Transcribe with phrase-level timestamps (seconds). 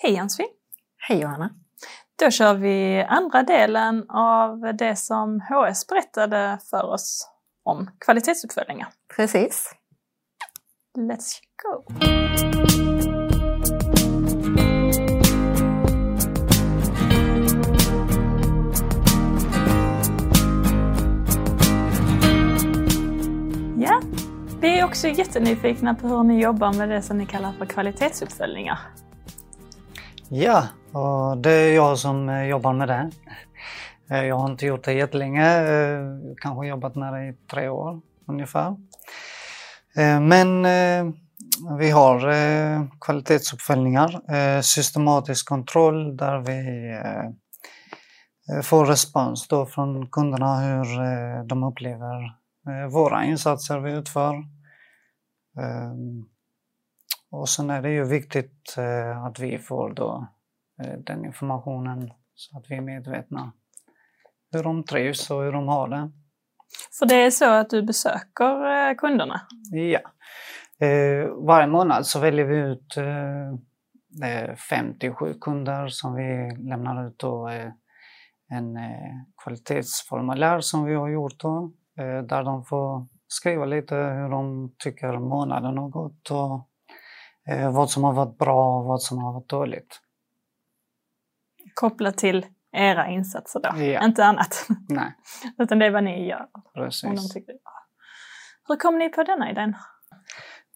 [0.00, 0.46] Hej Ansvin!
[1.08, 1.50] Hej Johanna!
[2.22, 7.28] Då kör vi andra delen av det som HS berättade för oss
[7.64, 8.88] om kvalitetsuppföljningar.
[9.16, 9.74] Precis.
[10.98, 11.84] Let's go!
[23.80, 24.00] Ja,
[24.60, 28.78] vi är också jättenyfikna på hur ni jobbar med det som ni kallar för kvalitetsuppföljningar.
[30.30, 33.10] Ja, och det är jag som eh, jobbar med det.
[34.10, 36.00] Eh, jag har inte gjort det jättelänge, eh,
[36.36, 38.76] kanske jobbat med det i tre år ungefär.
[40.20, 40.62] Men
[41.78, 42.20] vi har
[43.00, 44.20] kvalitetsuppföljningar,
[44.62, 46.62] systematisk kontroll där vi
[48.62, 50.84] får respons då från kunderna hur
[51.44, 52.34] de upplever
[52.90, 54.34] våra insatser vi utför.
[57.30, 60.28] Och sen är det ju viktigt eh, att vi får då
[60.82, 63.52] eh, den informationen så att vi är medvetna
[64.52, 66.10] hur de trivs och hur de har det.
[66.98, 69.40] För det är så att du besöker eh, kunderna.
[69.70, 70.00] Ja.
[70.86, 73.48] Eh, varje månad så väljer vi ut eh,
[74.30, 77.70] eh, 57 kunder som vi lämnar ut då, eh,
[78.50, 79.14] en eh,
[79.44, 85.18] kvalitetsformulär som vi har gjort då, eh, där de får skriva lite hur de tycker
[85.18, 86.62] månaden har gått och eh,
[87.72, 90.00] vad som har varit bra och vad som har varit dåligt.
[91.74, 94.04] Kopplat till era insatser då, Ja.
[94.04, 94.66] inte annat.
[94.88, 95.12] Nej,
[95.58, 96.46] Utan det är vad ni gör.
[96.74, 97.32] Precis.
[97.32, 97.54] tycker.
[98.68, 99.74] Hur kom ni på denna idén?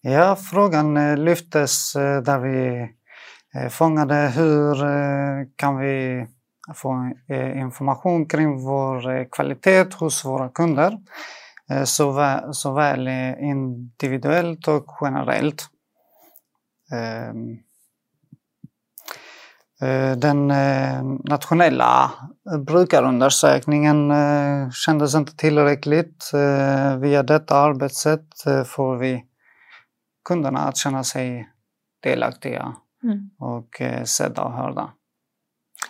[0.00, 2.80] Ja, frågan eh, lyftes eh, där vi
[3.54, 6.26] eh, fångade hur eh, kan vi
[6.74, 10.98] få eh, information kring vår eh, kvalitet hos våra kunder.
[11.70, 15.68] eh, såvä- Såväl eh, individuellt och generellt.
[16.92, 17.58] Ehm,
[19.82, 22.10] eh, Den eh, nationella
[22.66, 26.30] brukarundersökningen eh, kändes inte tillräckligt.
[27.00, 28.28] Via detta arbetssätt
[28.66, 29.24] får vi
[30.24, 31.48] kunderna att känna sig
[32.02, 33.30] delaktiga Mm.
[33.38, 34.90] och sedda och hörda.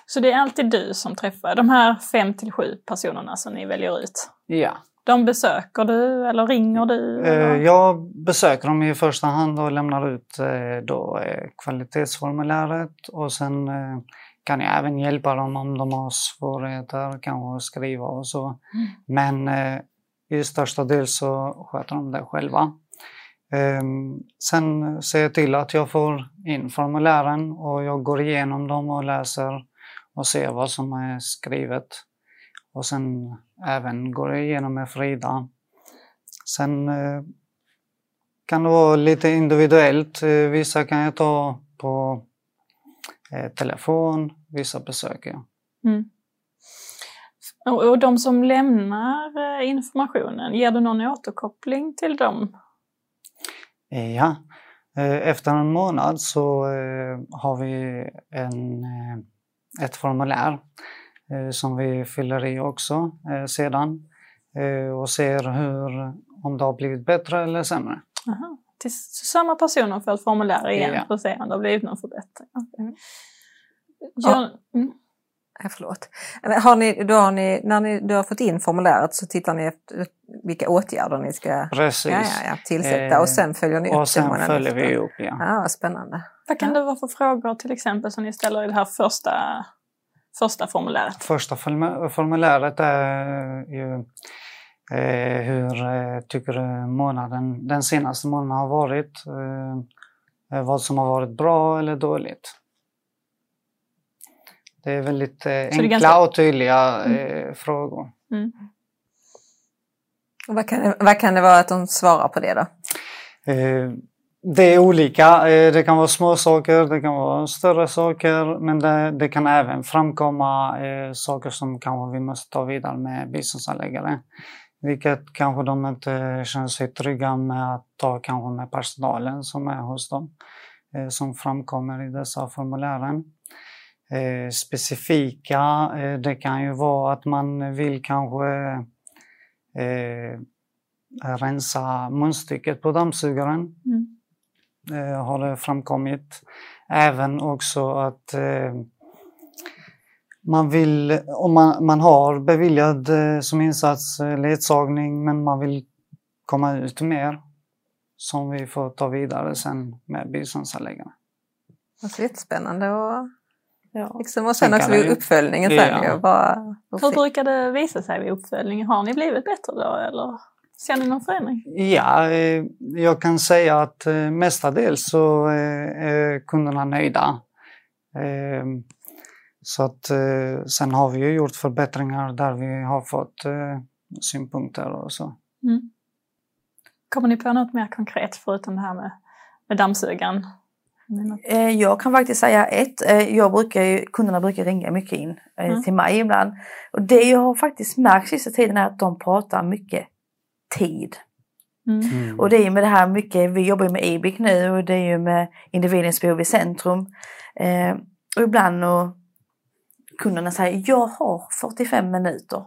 [0.06, 3.66] Så det är alltid du som träffar de här fem till sju personerna som ni
[3.66, 4.30] väljer ut?
[4.46, 4.76] Ja.
[5.04, 7.20] De besöker du eller ringer du?
[7.20, 7.56] Eh, eller?
[7.56, 13.70] Jag besöker dem i första hand och lämnar ut eh, då, eh, kvalitetsformuläret och sen
[14.44, 18.58] kan jag även hjälpa dem om de har svårigheter, kanske att skriva och så.
[19.06, 19.78] Men eh,
[20.30, 22.72] i största del så sköter de det själva.
[23.52, 24.20] Ehm,
[24.50, 29.04] Sen ser jag till att jag får in formulären och jag går igenom dem och
[29.04, 29.64] läser
[30.14, 31.86] och ser vad som är skrivet.
[32.74, 35.48] Och sen även går jag igenom med Frida.
[36.56, 37.22] Sen eh,
[38.46, 40.22] kan det vara lite individuellt.
[40.22, 42.22] Eh, Vissa kan jag ta på
[43.32, 45.44] eh, telefon, vissa besöker jag.
[45.84, 46.04] Mm.
[47.70, 52.56] Och, de som lämnar eh, informationen, ger du någon återkoppling till dem?
[53.90, 54.36] Eh, Ja,
[54.96, 60.58] eh, efter en månad så eh, har vi en, eh, ett formulär eh,
[61.50, 64.08] som vi fyller i också eh, sedan
[64.56, 66.12] eh, och ser hur,
[66.44, 68.00] om det har blivit bättre eller sämre.
[68.28, 68.58] Aha.
[68.78, 68.90] Till
[69.24, 71.04] samma personer får ett formulär igen Ja.
[71.06, 72.48] för att se om det har blivit någon förbättring.
[72.78, 72.94] Mm.
[74.14, 74.50] Ja.
[74.74, 74.92] Mm.
[75.62, 76.08] Ja, förlåt.
[76.62, 79.64] Har ni, då har ni, när ni du har fått in formuläret så tittar ni
[79.64, 80.06] efter
[80.44, 82.12] vilka åtgärder ni ska Precis.
[82.12, 84.88] ja, ja, ja, tillsätta Eh, och sen följer ni upp och det sen följer efter.
[84.88, 85.36] vi upp, ja.
[85.40, 86.22] Ja, spännande.
[86.48, 86.78] Vad kan Ja.
[86.78, 89.64] det vara för frågor till exempel som ni ställer i det här första,
[90.38, 91.24] första formuläret?
[91.24, 93.94] Första formu- formuläret är ju
[94.98, 99.22] eh, hur eh, tycker du månaden, den senaste månaden har varit?
[100.52, 102.58] Eh, vad som har varit bra eller dåligt?
[104.84, 108.10] Det är väldigt eh, enkla ganska- och tydliga eh, frågor.
[108.32, 108.52] Mm.
[110.48, 112.66] Och vad, kan vad kan det vara att de svarar på det då?
[114.44, 115.48] Det är olika.
[115.48, 119.46] Eh, det kan vara små saker, det kan vara större saker, men det, det kan
[119.46, 124.20] även framkomma eh, saker som kanske vi måste ta vidare med biståndsanläggare.
[124.80, 129.80] Vilket kanske de inte känner sig trygga med att ta kanske med personalen som är
[129.80, 130.30] hos dem.
[130.96, 133.24] Eh, som framkommer i dessa formulären.
[134.12, 138.46] Eh, specifika, eh, det kan ju vara att man vill kanske
[139.78, 140.40] eh,
[141.38, 143.60] rensa munstycket på dammsugaren.
[143.86, 144.21] Mm.
[144.90, 146.42] Eh, har det framkommit.
[146.88, 148.74] Även också att eh,
[150.46, 155.84] man vill, om man, man har beviljad eh, som insats eh, ledsagning men man vill
[156.46, 157.40] komma ut mer
[158.16, 161.10] som vi får ta vidare sen med biståndsanläggare.
[162.02, 163.28] Alltså jättespännande och,
[163.94, 164.14] Ja.
[164.18, 165.82] liksom, och sen Sen också vid uppföljningen Ja.
[165.82, 166.18] sen ju.
[166.20, 168.86] Bara, Hur brukar det visa sig vid uppföljning?
[168.86, 170.38] Har ni blivit bättre då eller
[170.86, 171.62] ser ni någon förändring?
[171.66, 177.40] Ja, eh, jag kan säga att eh, mestadels så eh, är kunderna nöjda.
[179.62, 180.04] Så att
[180.70, 183.34] sen har vi ju gjort förbättringar där vi har fått
[184.20, 185.24] synpunkter och så.
[185.62, 185.90] Mm.
[187.08, 189.10] Kommer ni på något mer konkret förutom det här med,
[189.68, 190.46] med dammsugaren?
[191.78, 193.00] Jag kan faktiskt säga ett,
[193.30, 195.82] jag brukar ju, kunderna brukar ringa mycket in Mm.
[195.82, 196.52] till mig ibland.
[196.92, 200.06] Och det jag har faktiskt märkt sista tiden är att de pratar mycket
[200.78, 201.16] tid.
[201.86, 202.00] Mm.
[202.00, 202.40] Mm.
[202.40, 204.84] Och det är ju med det här mycket, vi jobbar ju med EBIC nu och
[204.84, 207.06] det är ju med individens behov i centrum.
[207.56, 207.96] Eh,
[208.36, 209.16] och ibland och
[210.18, 212.64] kunderna säger jag har 45 minuter.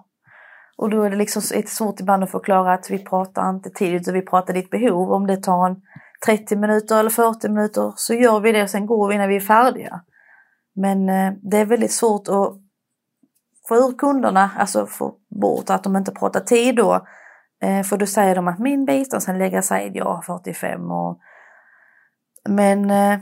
[0.77, 3.93] Och då är det liksom det svårt ibland att förklara att vi pratar inte tid
[3.93, 5.11] utan vi pratar ditt behov.
[5.11, 5.81] Om det tar en
[6.25, 9.35] 30 minuter eller 40 minuter så gör vi det och sen går vi när vi
[9.35, 10.01] är färdiga.
[10.75, 12.53] Men eh, det är väldigt svårt att
[13.67, 17.07] få ur kunderna, alltså få bort att de inte pratar tid då.
[17.65, 21.19] Eh, för då säger de att min biståndshandläggare säger att jag har 45 och
[22.49, 23.19] Men eh,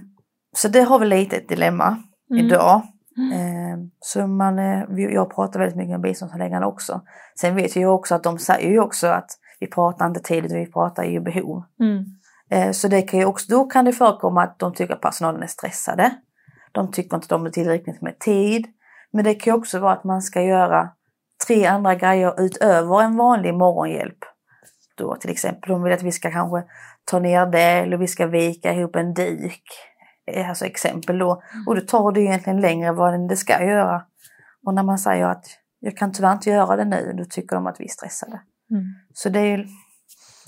[0.56, 1.98] så det har vi lite ett dilemma
[2.32, 2.46] Mm.
[2.46, 2.82] idag.
[3.18, 3.32] Mm.
[3.32, 4.58] Eh, så man,
[4.98, 7.02] jag pratar väldigt mycket med biståndshandläggarna också.
[7.40, 9.30] Sen vet jag också att de säger ju också att
[9.60, 11.64] vi pratar inte tid utan vi pratar ju behov.
[11.80, 12.74] Mm.
[12.74, 15.48] Så det kan ju också, då kan det förekomma att de tycker att personalen är
[15.48, 16.12] stressade.
[16.72, 18.68] De tycker inte att de har tillräckligt med tid.
[19.12, 20.90] Men det kan ju också vara att man ska göra
[21.48, 24.18] tre andra grejer utöver en vanlig morgonhjälp.
[25.04, 26.64] Då till exempel, de vill att vi ska kanske
[27.06, 29.16] ta ner det eller vi ska vika ihop en.
[30.28, 31.44] Eh, Alltså exempel då.
[31.68, 34.06] Och då tar det ju egentligen längre vad det ska göra.
[34.66, 35.46] Och när man säger att
[35.80, 38.42] jag kan tyvärr inte göra det nu, då tycker de att vi är stressade.
[38.72, 38.84] Mm.
[39.14, 39.66] Så det är ju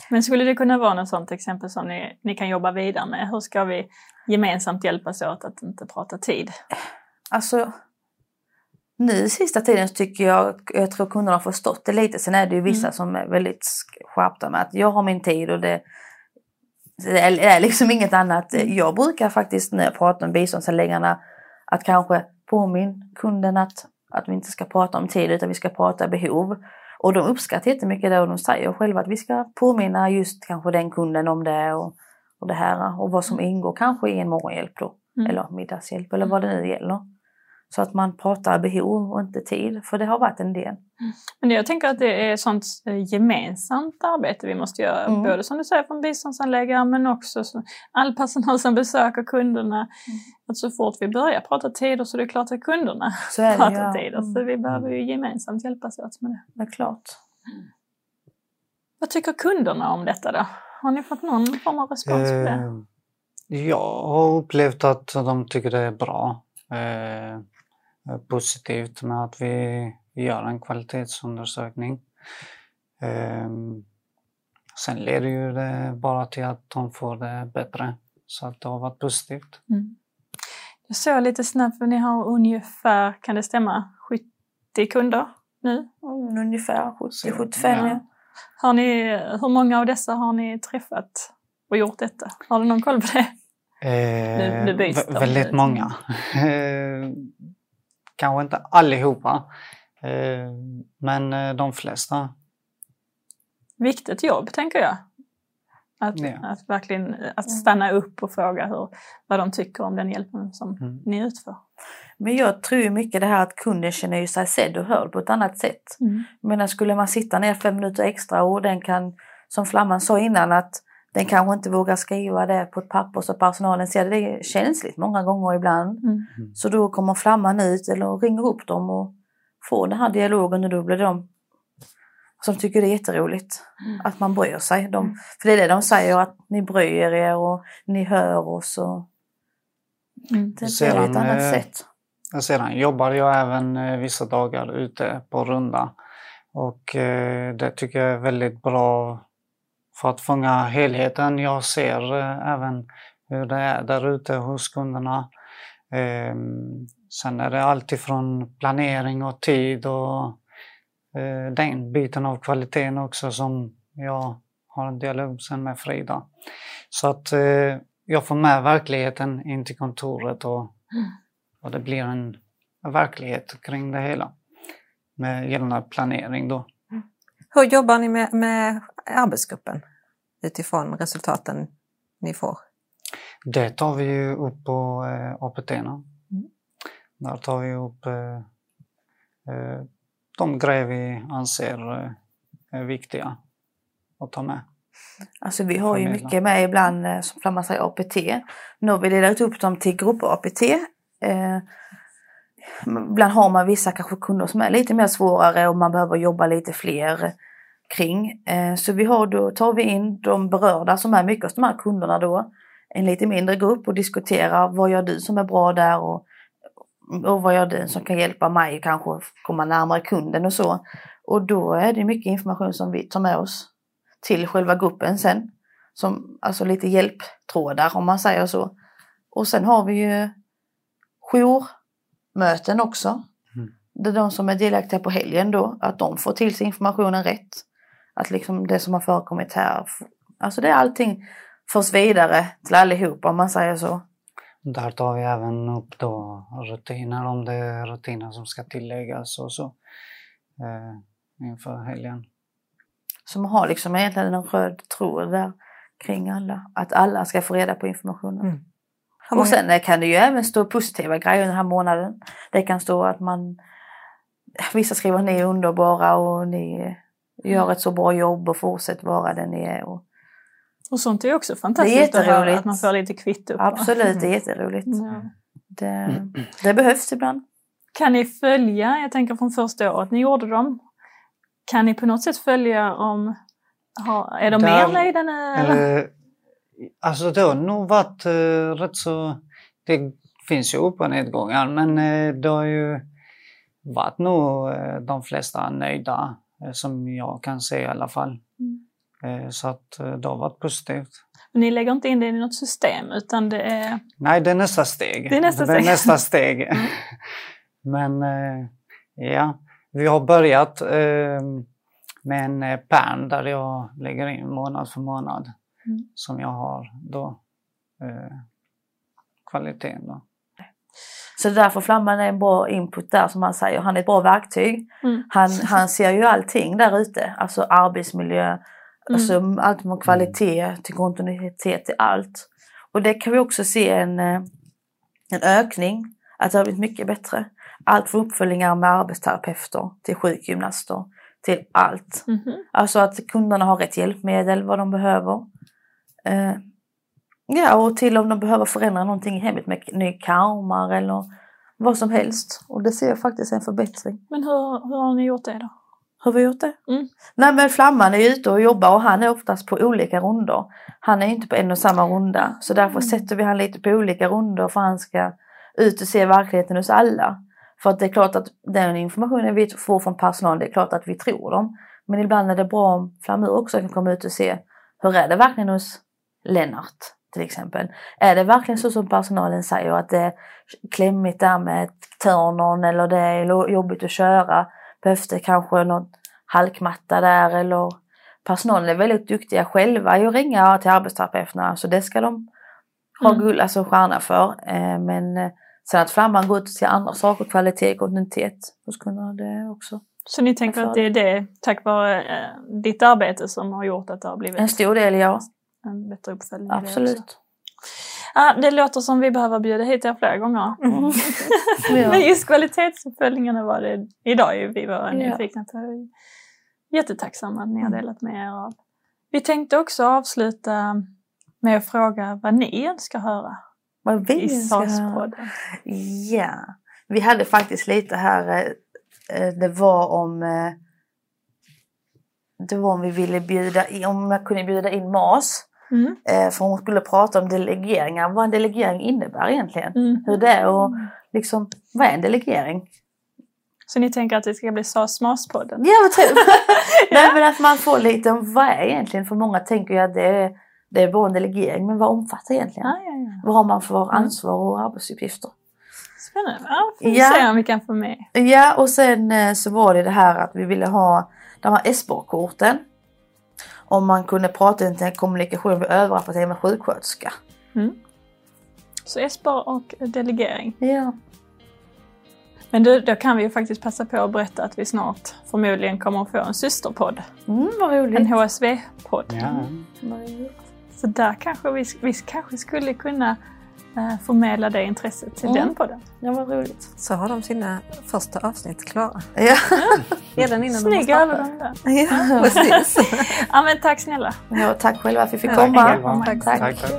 [0.10, 3.30] Men skulle det kunna vara något sånt exempel som ni, ni kan jobba vidare med?
[3.32, 3.88] Hur ska vi
[4.28, 6.52] gemensamt hjälpas åt att inte prata tid?
[7.30, 7.72] Alltså,
[8.98, 12.20] nu sista tiden så tycker jag, jag tror kunderna har förstått det lite.
[12.20, 12.94] Sen är det ju vissa Mm.
[12.94, 15.82] som är väldigt sk- skärpta med att jag har min tid och det,
[17.04, 18.46] det är- är liksom inget annat.
[18.66, 21.20] Jag brukar faktiskt när jag pratar med biståndsanläggarna
[21.72, 25.70] att kanske påminn kunden att, att vi inte ska prata om tid utan vi ska
[25.70, 26.56] prata behov.
[27.00, 30.72] Och de uppskattar jättemycket det och de säger själva att vi ska påminna just kanske
[30.72, 31.96] den kunden om det och,
[32.40, 35.30] och det här och vad som ingår kanske i en morgonhjälp då Mm.
[35.32, 37.00] eller middagshjälp eller vad det nu gäller.
[37.70, 40.76] Så att man pratar behov och inte tid, för det har varit en del.
[41.42, 45.06] Men jag tänker att det är sånt eh, gemensamt arbete vi måste göra.
[45.06, 45.24] Mm.
[45.24, 49.76] Både som du säger från biståndsanläggare men också så, all personal som besöker kunderna.
[49.78, 50.20] Mm.
[50.48, 53.52] Att så fort vi börjar prata tider så är det klart att kunderna Så är
[53.52, 53.94] det pratar ja.
[53.94, 54.22] tider.
[54.22, 56.44] Så Mm, vi behöver ju gemensamt hjälpas åt med det.
[56.54, 57.04] det är klart.
[59.00, 60.46] Vad tycker kunderna om detta då?
[60.82, 62.50] Har ni fått någon form av respons på det?
[62.50, 66.42] Eh, Jag har upplevt att de tycker det är bra.
[68.10, 72.02] Eh, positivt med att vi gör en kvalitetsundersökning.
[73.02, 73.50] Eh,
[74.86, 77.96] sen leder ju det bara till att de får det bättre.
[78.26, 79.62] Så att det har varit positivt.
[79.70, 79.96] Mm.
[80.88, 85.28] Jag såg lite snabbt, för ni har ungefär, kan det stämma, 70 kunder
[85.64, 85.90] nu?
[86.04, 87.88] Mm, ungefär Så, 70-75.
[87.88, 88.00] ja.
[88.62, 91.34] Har ni, hur många av dessa har ni träffat
[91.70, 92.28] och gjort detta?
[92.50, 93.28] Har du någon koll på det?
[93.82, 95.96] Eh, nu de väldigt många.
[98.16, 99.44] Eh, Kanske inte allihopa.
[100.02, 100.52] Eh,
[100.98, 102.30] men eh, de flesta.
[103.78, 104.98] Viktigt jobb, tänker jag.
[106.00, 106.38] Att, Ja.
[106.44, 108.90] att verkligen att stanna upp och fråga hur,
[109.28, 111.02] vad de tycker om den hjälpen som Mm.
[111.06, 111.56] ni utför.
[112.18, 115.20] Men jag tror mycket det här att kunden känner ju sig sedd och hörd på
[115.20, 115.84] ett annat sätt.
[116.02, 116.24] Mm.
[116.42, 119.14] Men skulle man sitta ner fem minuter extra och den kan,
[119.48, 120.72] som Flamman sa innan, att
[121.16, 124.10] den kanske inte vågar skriva det på ett papper så personalen ser det.
[124.10, 126.04] Det är känsligt många gånger ibland.
[126.04, 126.26] Mm.
[126.56, 129.14] Så då kommer Flamman ut eller ringer upp dem och
[129.70, 131.30] får den här dialogen och då blir de
[132.42, 133.62] som tycker det är jätteroligt
[134.04, 134.88] att man bryr sig.
[134.88, 138.78] De, för det är det de säger, att ni bryr er och ni hör oss.
[138.78, 139.10] Och
[140.32, 140.56] Mm.
[140.60, 141.86] det Sedan, ett annat eh, sätt.
[142.42, 145.90] Sedan jobbar jag även eh, vissa dagar ute på runda.
[146.54, 149.20] Och eh, det tycker jag är väldigt bra
[150.02, 151.40] för att fånga helheten.
[151.40, 152.88] Jag ser eh, även
[153.30, 155.30] hur det är där ute hos kunderna.
[155.94, 156.36] Eh,
[157.22, 160.26] sen är det alltifrån planering och tid och
[161.18, 166.26] eh, den biten av kvaliteten också som jag har en dialog sen med Frida.
[166.90, 170.76] Så att eh, jag får med verkligheten in till kontoret och
[171.66, 172.38] och det blir en
[172.94, 174.32] verklighet kring det hela.
[175.18, 176.66] Med gällande planering då.
[177.50, 179.82] Hur jobbar ni med, med arbetsgruppen
[180.44, 181.68] utifrån resultaten
[182.22, 182.58] ni får?
[183.46, 185.72] Det tar vi ju upp på eh, APT.
[185.72, 186.04] Mm.
[187.18, 188.36] Där tar vi upp eh,
[189.56, 189.84] eh,
[190.38, 191.78] de grejer vi anser
[192.72, 193.38] är viktiga
[194.20, 194.62] att ta med.
[195.40, 198.16] Alltså vi har ju mycket med ibland som man säger APT.
[198.80, 200.62] Nu har vi delat upp dem till grupper APT.
[201.22, 201.58] Eh,
[202.86, 206.48] ibland har man vissa kanske kunder som är lite mer svårare och man behöver jobba
[206.48, 207.34] lite fler
[207.88, 208.44] kring.
[208.46, 211.64] Eh, så vi har då tar vi in de berörda som är mycket hos de
[211.64, 212.52] här kunderna då.
[212.90, 216.26] En lite mindre grupp och diskuterar vad gör du som är bra där och,
[217.26, 219.10] och vad gör du som kan hjälpa mig kanske
[219.44, 220.86] komma närmare kunden och så.
[221.28, 223.68] Och då är det mycket information som vi tar med oss
[224.28, 225.52] till själva gruppen sen.
[225.94, 228.76] Som, alltså lite hjälptrådar om man säger så.
[229.32, 230.30] Och sen har vi ju
[231.32, 233.24] jourmöten också.
[233.56, 233.70] Mm.
[233.94, 237.24] Det är de som är delaktiga på helgen då, att de får till sig informationen
[237.24, 237.66] rätt.
[238.16, 239.86] Att liksom det som har förekommit här,
[240.40, 241.26] alltså det är allting
[241.72, 244.02] förs vidare till allihopa om man säger så.
[244.62, 249.54] Där tar vi även upp då rutiner, om det är rutiner som ska tilläggas och
[249.54, 249.66] så
[250.60, 252.26] eh, inför helgen.
[253.26, 255.54] Så man har liksom egentligen en röd tråd där
[256.06, 256.72] kring alla.
[256.76, 258.46] Att alla ska få reda på informationen.
[258.46, 258.66] Mm.
[259.32, 262.22] Och sen kan det ju även stå positiva grejer den här månaden.
[262.52, 263.58] Det kan stå att man
[264.74, 266.96] Vissa skriver ni är underbara och ni
[267.52, 269.84] gör ett så bra jobb och fortsätt vara den ni är.
[269.84, 270.04] Och
[270.92, 273.64] Och sånt är ju också fantastiskt att höra, att man får lite kvitto på.
[273.64, 274.88] absolut, det är jätteroligt.
[274.88, 275.22] Ja.
[275.68, 276.28] Det,
[276.64, 277.44] det behövs ibland.
[278.00, 280.80] Kan ni följa, jag tänker från första året ni gjorde dem,
[281.72, 283.36] kan ni på något sätt följa om,
[284.06, 285.98] har, är de Där- mer nöjda nu?
[285.98, 286.04] Eh,
[287.02, 289.42] alltså det har nog varit eh, rätt så...
[289.86, 290.12] Det
[290.48, 293.00] finns ju upp och nedgångar men eh, det har ju
[293.96, 296.38] varit nog eh, de flesta nöjda
[296.74, 298.40] som jag kan se i alla fall.
[299.24, 301.10] Eh, så att eh, det har varit positivt.
[301.52, 304.00] Men Ni lägger inte in det i något system utan det är...
[304.18, 305.30] Nej, det är nästa steg.
[305.30, 305.86] Det är nästa steg.
[305.86, 306.70] nästa steg.
[307.84, 308.68] Men eh,
[309.16, 309.60] ja,
[309.92, 311.42] vi har börjat eh,
[312.24, 315.52] med en eh, pärm där jag lägger in månad för månad
[315.88, 316.00] Mm.
[316.16, 317.44] som jag har då
[318.02, 318.38] eh,
[319.52, 320.08] kvaliteten.
[320.08, 320.26] Då.
[321.38, 323.80] Så därför Flamman är en bra input där som han säger.
[323.80, 324.90] Han är ett bra verktyg.
[325.04, 325.24] Mm.
[325.30, 327.36] Han, han ser ju allting där ute.
[327.38, 328.58] Alltså arbetsmiljö,
[329.14, 332.50] alltså allt från kvalitet till kontinuitet till allt.
[332.92, 334.42] Och det kan vi också se en, eh,
[335.32, 336.06] en ökning.
[336.38, 337.46] Att det har blivit mycket bättre.
[337.86, 341.06] Allt från uppföljningar med arbetsterapeuter till sjukgymnaster
[341.46, 342.24] till allt.
[342.28, 342.54] Mhm.
[342.72, 345.46] Alltså att kunderna har rätt hjälpmedel, vad de behöver.
[346.26, 346.54] Eh,
[347.46, 351.24] ja, och till om de behöver förändra någonting i hemmet med ny karmar eller
[351.78, 352.66] vad som helst.
[352.68, 354.20] Och det ser jag faktiskt en förbättring.
[354.30, 355.70] Men hur, hur har ni gjort det då?
[356.24, 356.74] Hur har vi gjort det?
[356.88, 357.08] Mm.
[357.36, 360.66] Nej men Flamman är ute och jobbar och han är oftast på olika rundor.
[361.00, 362.58] Han är inte på en och samma runda.
[362.62, 365.34] Så därför sätter vi han lite på olika rundor för han ska
[365.78, 367.38] ut och se verkligheten hos alla.
[367.84, 370.94] För att det är klart att den informationen vi får från personalen, det är klart
[370.94, 371.78] att vi tror dem.
[372.08, 374.58] Men ibland är det bra om Flamur också kan komma ut och se
[375.00, 376.00] hur är det verkligen hos
[376.44, 377.88] Lennart till exempel.
[378.20, 380.34] Är det verkligen så som personalen säger att det är
[380.92, 381.90] klämmigt där med
[382.24, 384.68] törnen eller det är jobbigt att köra?
[385.04, 386.08] Behövs det kanske någon
[386.46, 387.90] halkmatta där eller
[388.48, 392.48] personalen är väldigt duktiga själva i att ringa till arbetsterapeuterna så det ska de
[393.24, 393.42] ha Mm.
[393.42, 394.56] guld, alltså stjärna för.
[394.68, 395.52] Eh, men eh,
[395.92, 400.00] sen att Flamman går ut ser andra saker, kvalitet, kontinuitet hos kunderna det också.
[400.30, 404.10] Så ni tänker att det är det, tack vare eh, ditt arbete, som har gjort
[404.10, 405.40] att det har blivit En stor del ja,
[405.86, 406.72] en bättre uppföljning?
[406.72, 407.38] absolut.
[408.34, 410.76] Ja, det låter som vi behöver bjuda hit er flera gånger.
[411.90, 412.10] Ja.
[412.10, 415.12] Men just kvalitetsuppföljningarna var det idag ju vi var Ja.
[415.12, 416.08] nyfikna på.
[416.92, 418.74] Jättetacksamma att ni har delat med er av.
[419.32, 420.96] Vi tänkte också avsluta
[421.62, 423.58] med att fråga vad ni önskar höra
[424.04, 425.32] Vad vi i ska höra.
[426.32, 426.52] Ja,
[427.08, 428.48] vi hade faktiskt lite här,
[429.30, 430.72] eh, eh, det var om eh,
[432.70, 435.66] det var om vi ville bjuda in, om jag kunde bjuda in Mas.
[435.92, 436.16] Mm.
[436.30, 439.92] Eh, för hon skulle prata om delegeringar, vad en delegering innebär egentligen.
[439.96, 440.24] Mm.
[440.26, 440.92] Hur det är och
[441.34, 442.90] liksom, vad är en delegering?
[443.88, 445.84] Så ni tänker att det ska bli SAS-MAS-podden?
[445.86, 446.38] Ja, men typ.
[447.12, 450.14] Nej, men att man får lite om vad är egentligen, för många tänker ju att
[450.14, 450.52] det är,
[450.90, 452.88] det är bara en delegering, men vad omfattar egentligen?
[452.90, 453.42] Ja, ja, ja.
[453.44, 455.50] Vad har man för ansvar och arbetsuppgifter?
[456.30, 456.60] Spännande.
[456.64, 457.32] Ja, får vi Ja.
[457.36, 458.18] se om vi kan få med.
[458.34, 461.94] Ja, och sen eh, så var det det här att vi ville ha de här
[461.94, 462.78] SBAR-korten.
[463.86, 467.34] Om man kunde prata inte kommunikation vid överrapportering med sjuksköterska.
[467.74, 467.96] Mm.
[469.04, 470.76] Så ESPAR och delegering.
[470.80, 471.12] Ja.
[472.70, 476.00] Men då, då kan vi ju faktiskt passa på att berätta att vi snart förmodligen
[476.00, 477.22] kommer att få en systerpodd.
[477.48, 478.20] Mm, vad roligt.
[478.20, 479.26] En HSV-podd.
[479.42, 479.66] Ja.
[480.02, 480.52] Roligt.
[480.92, 483.36] Så där kanske vi, vi kanske skulle kunna
[484.26, 485.62] förmedla det intresset till Mm.
[485.66, 486.02] den podden.
[486.20, 486.90] Ja, vad roligt.
[486.98, 489.22] Så har de sina första avsnitt klara.
[489.36, 489.56] Ja,
[490.36, 491.40] Redan innan Snygg de har startat.
[491.40, 492.28] övergång där.
[492.36, 492.98] Ja, precis.
[493.52, 494.34] Ja men tack snälla.
[494.50, 496.24] ja tack själva för att vi fick komma.
[496.26, 496.44] Tack.
[496.44, 496.92] Tack, tack.